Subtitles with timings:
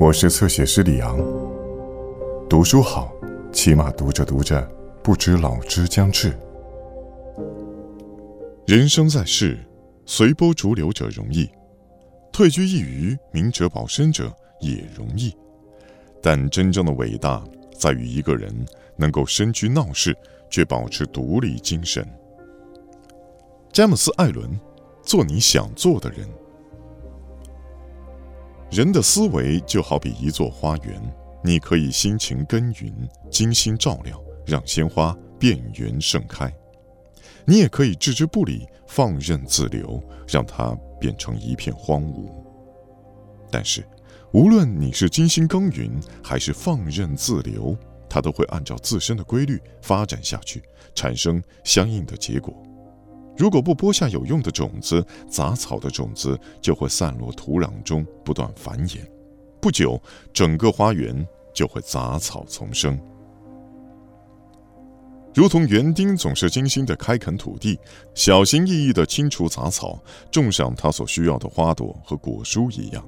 [0.00, 1.16] 我是侧写师李昂。
[2.50, 3.12] 读书好，
[3.52, 4.60] 起码读着读着，
[5.04, 6.36] 不知老之将至。
[8.66, 9.56] 人生在世，
[10.04, 11.48] 随波逐流者容易，
[12.32, 15.32] 退居一隅，明哲保身者也容易。
[16.20, 17.44] 但真正的伟大，
[17.78, 18.52] 在于一个人
[18.96, 20.16] 能够身居闹市，
[20.50, 22.04] 却保持独立精神。
[23.72, 24.58] 詹姆斯·艾伦，
[25.02, 26.28] 做你想做的人。
[28.74, 31.00] 人的思维就好比一座花园，
[31.44, 32.92] 你可以辛勤耕耘、
[33.30, 36.48] 精心照料，让鲜花遍园盛开；
[37.44, 42.28] 你也可以置之不理、放任自流，让它变成一片荒芜。
[43.48, 43.86] 但是，
[44.32, 45.88] 无论你是精心耕耘
[46.20, 50.60] 还是放任自流，它都会按照自身的规律发展下去，
[50.96, 52.52] 产生相应的结果。
[53.36, 58.98] 如果不播下有用的种子，杂草的种子就会散落土壤中，不断繁衍。
[59.60, 60.00] 不久，
[60.32, 62.98] 整个花园就会杂草丛生。
[65.34, 67.76] 如同园丁总是精心的开垦土地，
[68.14, 69.98] 小心翼翼的清除杂草，
[70.30, 73.04] 种上他所需要的花朵和果蔬一样，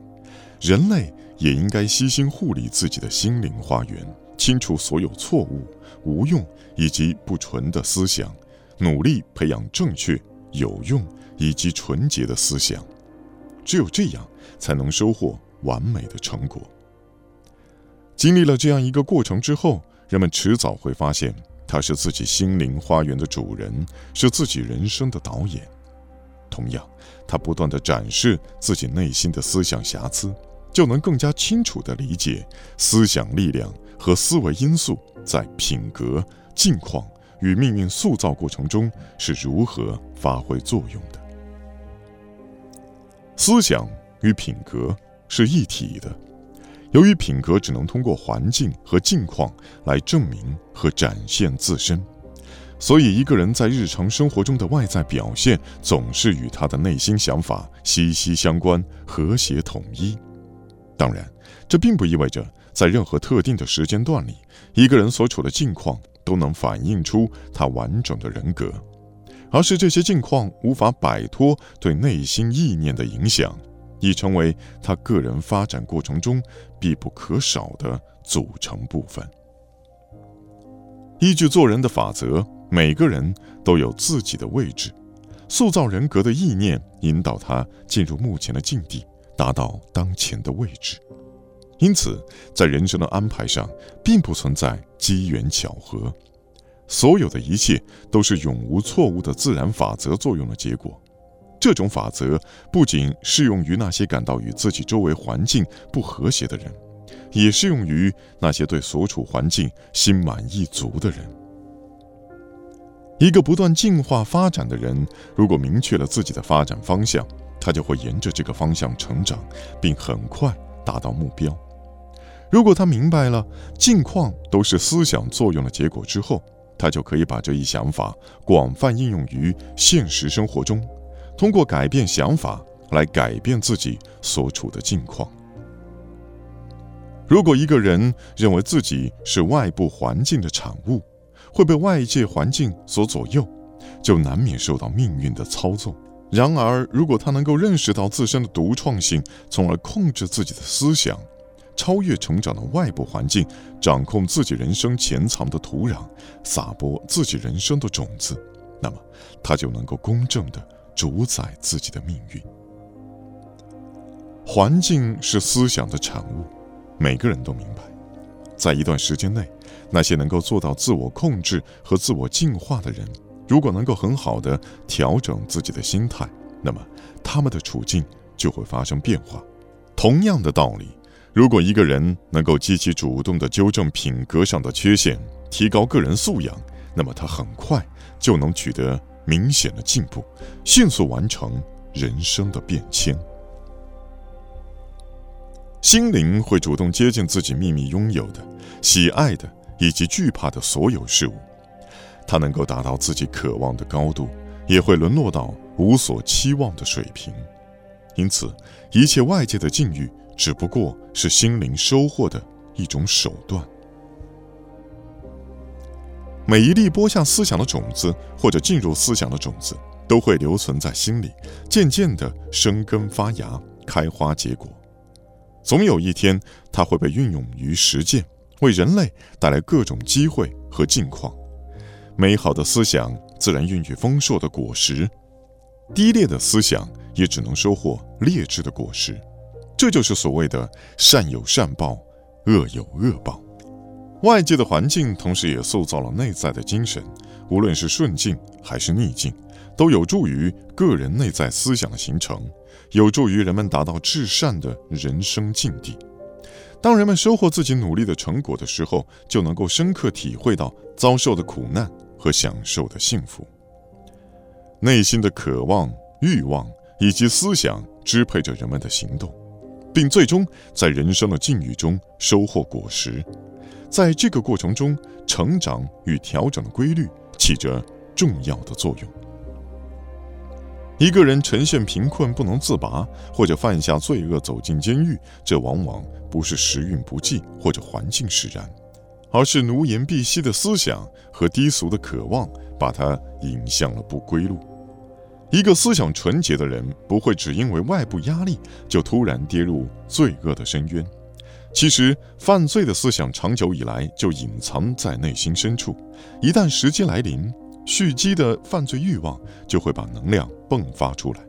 [0.60, 4.04] 人类也应该悉心护理自己的心灵花园，
[4.36, 5.64] 清除所有错误、
[6.02, 8.34] 无用以及不纯的思想。
[8.78, 10.20] 努力培养正确、
[10.52, 12.84] 有用以及纯洁的思想，
[13.64, 14.26] 只有这样，
[14.58, 16.62] 才能收获完美的成果。
[18.14, 21.34] 经历了这样一个过程之后，人们迟早会发现，
[21.66, 25.66] 他是自己心灵花园的主人，是自己人生的导演。
[26.48, 26.88] 同样，
[27.26, 30.34] 他不断的展示自己内心的思想瑕疵，
[30.72, 32.46] 就能更加清楚的理解
[32.78, 37.06] 思想力量和思维因素在品格、境况。
[37.40, 41.20] 与命运塑造过程中是如何发挥作用的？
[43.36, 43.88] 思想
[44.22, 44.96] 与品格
[45.28, 46.14] 是一体的。
[46.92, 49.52] 由于品格只能通过环境和境况
[49.84, 52.02] 来证明和展现自身，
[52.78, 60.16] 所以一个人在日常生活中的外在表现总是与他的内心想法息息相关、和谐统一。
[60.96, 61.28] 当然，
[61.68, 64.36] 这并不意味着在任何特定的时间段里，
[64.72, 66.00] 一个人所处的境况。
[66.26, 68.70] 都能反映出他完整的人格，
[69.50, 73.56] 而是这些境况无法摆脱对内心意念的影响，
[74.00, 76.42] 已成为他个人发展过程中
[76.80, 79.24] 必不可少的组成部分。
[81.20, 83.32] 依据做人的法则，每个人
[83.64, 84.92] 都有自己的位置，
[85.48, 89.06] 塑造人格的意念引导他进入目前的境地，
[89.36, 90.98] 达到当前的位置。
[91.78, 92.18] 因此，
[92.54, 93.68] 在人生的安排上，
[94.02, 96.12] 并不存在机缘巧合，
[96.88, 101.00] 所有的一切都是永无错误的自然法则作用的结果。
[101.58, 102.38] 这种法则
[102.70, 106.72] 不仅适用于那些感到与自己周围环境不和谐的人，
[107.32, 111.18] 也适用于那些对所处环境心满意足的人。
[113.18, 117.26] 一个不断进化发展的人，如果明确了自己的发展方向，
[117.58, 119.42] 他就会沿着这个方向成长，
[119.80, 120.54] 并很快
[120.84, 121.58] 达到目标。
[122.50, 123.44] 如果他明白了
[123.78, 126.42] 境况都是思想作用的结果之后，
[126.78, 128.14] 他就可以把这一想法
[128.44, 130.80] 广泛应用于现实生活中，
[131.36, 135.28] 通过改变想法来改变自己所处的境况。
[137.26, 141.02] 如果一个人认为自己是外部环境的产物，
[141.52, 143.46] 会被外界环境所左右，
[144.00, 145.92] 就难免受到命运的操纵。
[146.30, 151.18] 然而，如果他能够认识到自身的独创性，从而控制自己的思想，
[151.76, 153.46] 超越成长的外部环境，
[153.80, 155.98] 掌控自己人生潜藏的土壤，
[156.42, 158.42] 撒播自己人生的种子，
[158.80, 158.96] 那么
[159.42, 160.60] 他就能够公正地
[160.94, 162.42] 主宰自己的命运。
[164.46, 166.44] 环境是思想的产物，
[166.98, 167.82] 每个人都明白。
[168.56, 169.48] 在一段时间内，
[169.90, 173.06] 那些能够做到自我控制和自我净化的人，
[173.46, 176.26] 如果能够很好的调整自己的心态，
[176.62, 176.80] 那么
[177.22, 178.04] 他们的处境
[178.36, 179.42] 就会发生变化。
[179.94, 180.88] 同样的道理。
[181.36, 186.58] 如果一个人能够积极主动地纠正品格上的缺陷，提高个人素养，
[186.94, 187.86] 那么他很快
[188.18, 190.24] 就能取得明显的进步，
[190.64, 191.62] 迅速完成
[191.92, 193.14] 人生的变迁。
[195.82, 198.42] 心灵会主动接近自己秘密拥有的、
[198.80, 199.46] 喜爱的
[199.78, 201.34] 以及惧怕的所有事物，
[202.26, 204.26] 它能够达到自己渴望的高度，
[204.66, 207.30] 也会沦落到无所期望的水平。
[208.14, 208.50] 因此，
[208.90, 210.10] 一切外界的境遇。
[210.36, 212.40] 只不过是心灵收获的
[212.74, 213.66] 一种手段。
[216.46, 221.32] 每一粒播下思想的种子，或者进入思想的种子，都会留存在心里，
[221.68, 224.68] 渐渐的生根发芽、开花结果。
[225.64, 226.40] 总有一天，
[226.70, 228.24] 它会被运用于实践，
[228.60, 231.34] 为人类带来各种机会和境况。
[232.16, 235.10] 美好的思想自然孕育丰硕的果实，
[235.92, 239.20] 低劣的思想也只能收获劣质的果实。
[239.76, 241.98] 这就是所谓的善有善报，
[242.46, 243.40] 恶有恶报。
[244.22, 247.04] 外界的环境同时也塑造了内在的精神，
[247.50, 249.32] 无论是顺境还是逆境，
[249.76, 252.42] 都有助于个人内在思想的形成，
[252.92, 255.96] 有助于人们达到至善的人生境地。
[256.80, 263.46] 当人们收获自己努力的成果的时候，就能够深刻体会到遭受的苦难和享受的幸福。
[264.80, 266.66] 内心的渴望、欲望
[266.98, 269.32] 以及思想支配着人们的行动。
[269.96, 273.24] 并最终在人生的境遇中收获果实，
[273.88, 274.94] 在这个过程中，
[275.26, 277.08] 成长与调整的规律
[277.38, 277.82] 起着
[278.14, 279.10] 重要的作用。
[280.98, 288.70] 一个人呈现贫困不能自拔，或者犯下罪恶走进监狱，这往往不是时运不济或者环境使然，
[289.30, 292.46] 而是奴颜婢膝的思想和低俗的渴望
[292.78, 294.58] 把他引向了不归路。
[295.50, 298.58] 一个思想纯洁的人，不会只因为外部压力
[298.88, 301.06] 就突然跌入罪恶的深渊。
[301.72, 305.94] 其实，犯罪的思想长久以来就隐藏在内心深处，
[306.40, 307.52] 一旦时机来临，
[307.84, 309.38] 蓄积的犯罪欲望
[309.68, 311.40] 就会把能量迸发出来。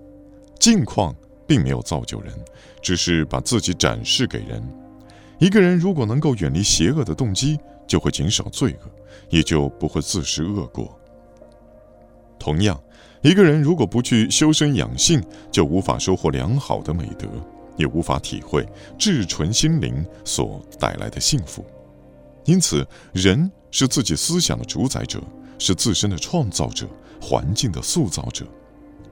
[0.60, 1.16] 境况
[1.48, 2.34] 并没有造就人，
[2.82, 4.62] 只是把自己展示给人。
[5.40, 7.58] 一个人如果能够远离邪恶的动机，
[7.88, 8.92] 就会减少罪恶，
[9.30, 10.97] 也就不会自食恶果。
[12.40, 12.80] 同样。
[13.22, 17.28] 一个人如果不去修身养性，就无法收获良好的美德，
[17.76, 18.66] 也无法体会
[18.98, 21.66] 至纯心灵所带来的幸福。
[22.46, 25.20] 因此，人是自己思想的主宰者，
[25.58, 26.88] 是自身的创造者，
[27.20, 28.46] 环境的塑造者。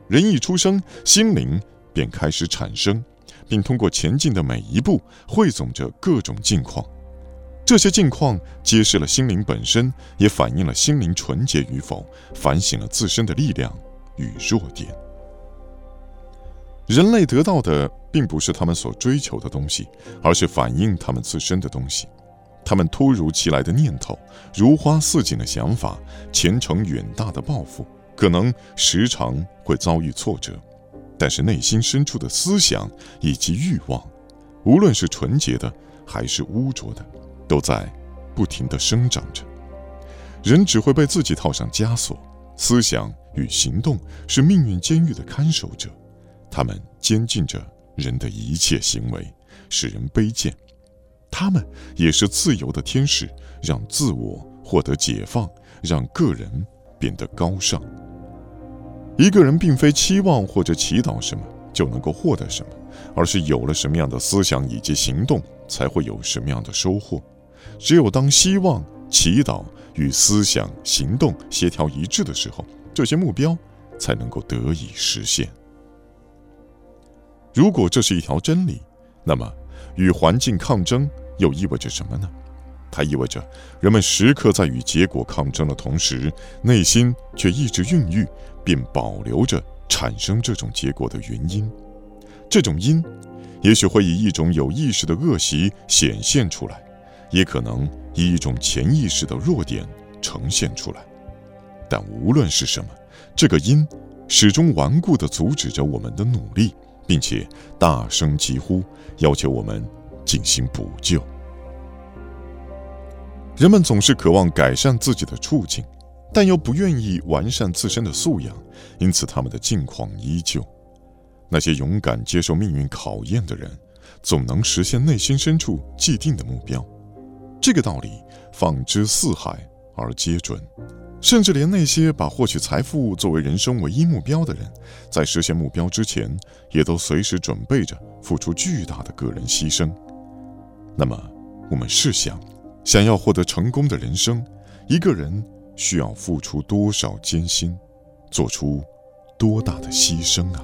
[0.07, 1.59] 人一出生，心灵
[1.91, 3.03] 便开始产生，
[3.49, 6.85] 并通过前进的每一步，汇总着各种境况。
[7.65, 13.75] 这些境况揭示了心灵本身，也反映了心灵纯洁与否，反省了自身的力量。
[14.17, 14.95] 与弱点，
[16.87, 19.89] 人类得到的并不是他们所追求的东西，
[20.23, 22.07] 而是反映他们自身的东西。
[22.63, 24.17] 他们突如其来的念头、
[24.55, 25.99] 如花似锦的想法、
[26.31, 27.85] 前程远大的抱负，
[28.15, 30.57] 可能时常会遭遇挫折，
[31.19, 32.89] 但是内心深处的思想
[33.19, 34.01] 以及欲望，
[34.63, 35.69] 无论是纯洁的
[36.07, 37.05] 还是污浊的，
[37.47, 37.91] 都在
[38.35, 39.43] 不停地生长着。
[40.43, 42.17] 人只会被自己套上枷锁，
[42.55, 43.13] 思想。
[43.37, 43.99] 与行动
[44.29, 45.89] 是命运监狱的看守者，
[46.49, 47.61] 他们监禁着
[47.97, 49.27] 人的一切行为，
[49.69, 50.53] 使人卑贱；
[51.29, 51.61] 他们
[51.97, 53.29] 也是自由的天使，
[53.61, 55.49] 让自我获得解放，
[55.83, 56.65] 让个人
[56.97, 57.81] 变得高尚。
[59.17, 61.43] 一个人并非期望或者祈祷什么
[61.73, 62.71] 就能够获得什么，
[63.13, 67.21] 而是有了什么样的思想以及行动，才会有什么样的收获。
[67.77, 69.63] 只有当希望、祈祷
[69.93, 72.65] 与思想、行动协调一致的时候。
[72.93, 73.57] 这些目标
[73.99, 75.49] 才能够得以实现。
[77.53, 78.81] 如果这是一条真理，
[79.25, 79.51] 那么
[79.95, 82.29] 与环境抗争又意味着什么呢？
[82.89, 83.45] 它意味着
[83.81, 86.31] 人们时刻在与结果抗争的同时，
[86.61, 88.25] 内心却一直孕育
[88.63, 91.69] 并保留着产生这种结果的原因。
[92.49, 93.03] 这种因，
[93.61, 96.81] 也许会以一种有意识的恶习显现出来，
[97.29, 99.87] 也可能以一种潜意识的弱点
[100.21, 101.05] 呈现出来。
[101.89, 102.89] 但无论是什么，
[103.35, 103.87] 这个因
[104.27, 106.73] 始终顽固地阻止着我们的努力，
[107.05, 108.83] 并且大声疾呼，
[109.17, 109.87] 要求我们
[110.25, 111.23] 进行补救。
[113.55, 115.85] 人们总是渴望改善自己的处境，
[116.33, 118.53] 但又不愿意完善自身的素养，
[118.97, 120.65] 因此他们的境况依旧。
[121.47, 123.71] 那些勇敢接受命运考验的人，
[124.23, 126.85] 总能实现内心深处既定的目标。
[127.61, 130.61] 这个道理放之四海而皆准。
[131.21, 134.63] 甚至连那些把获取财富作为人生唯一目标的人，
[135.09, 136.29] 在实现目标之前，
[136.71, 139.91] 也都随时准备着付出巨大的个人牺牲。
[140.95, 141.19] 那么，
[141.71, 142.39] 我们试想，
[142.83, 144.45] 想要获得成功的人生，
[144.87, 145.43] 一个人
[145.75, 147.75] 需要付出多少艰辛，
[148.29, 148.83] 做出
[149.39, 150.63] 多大的牺牲啊？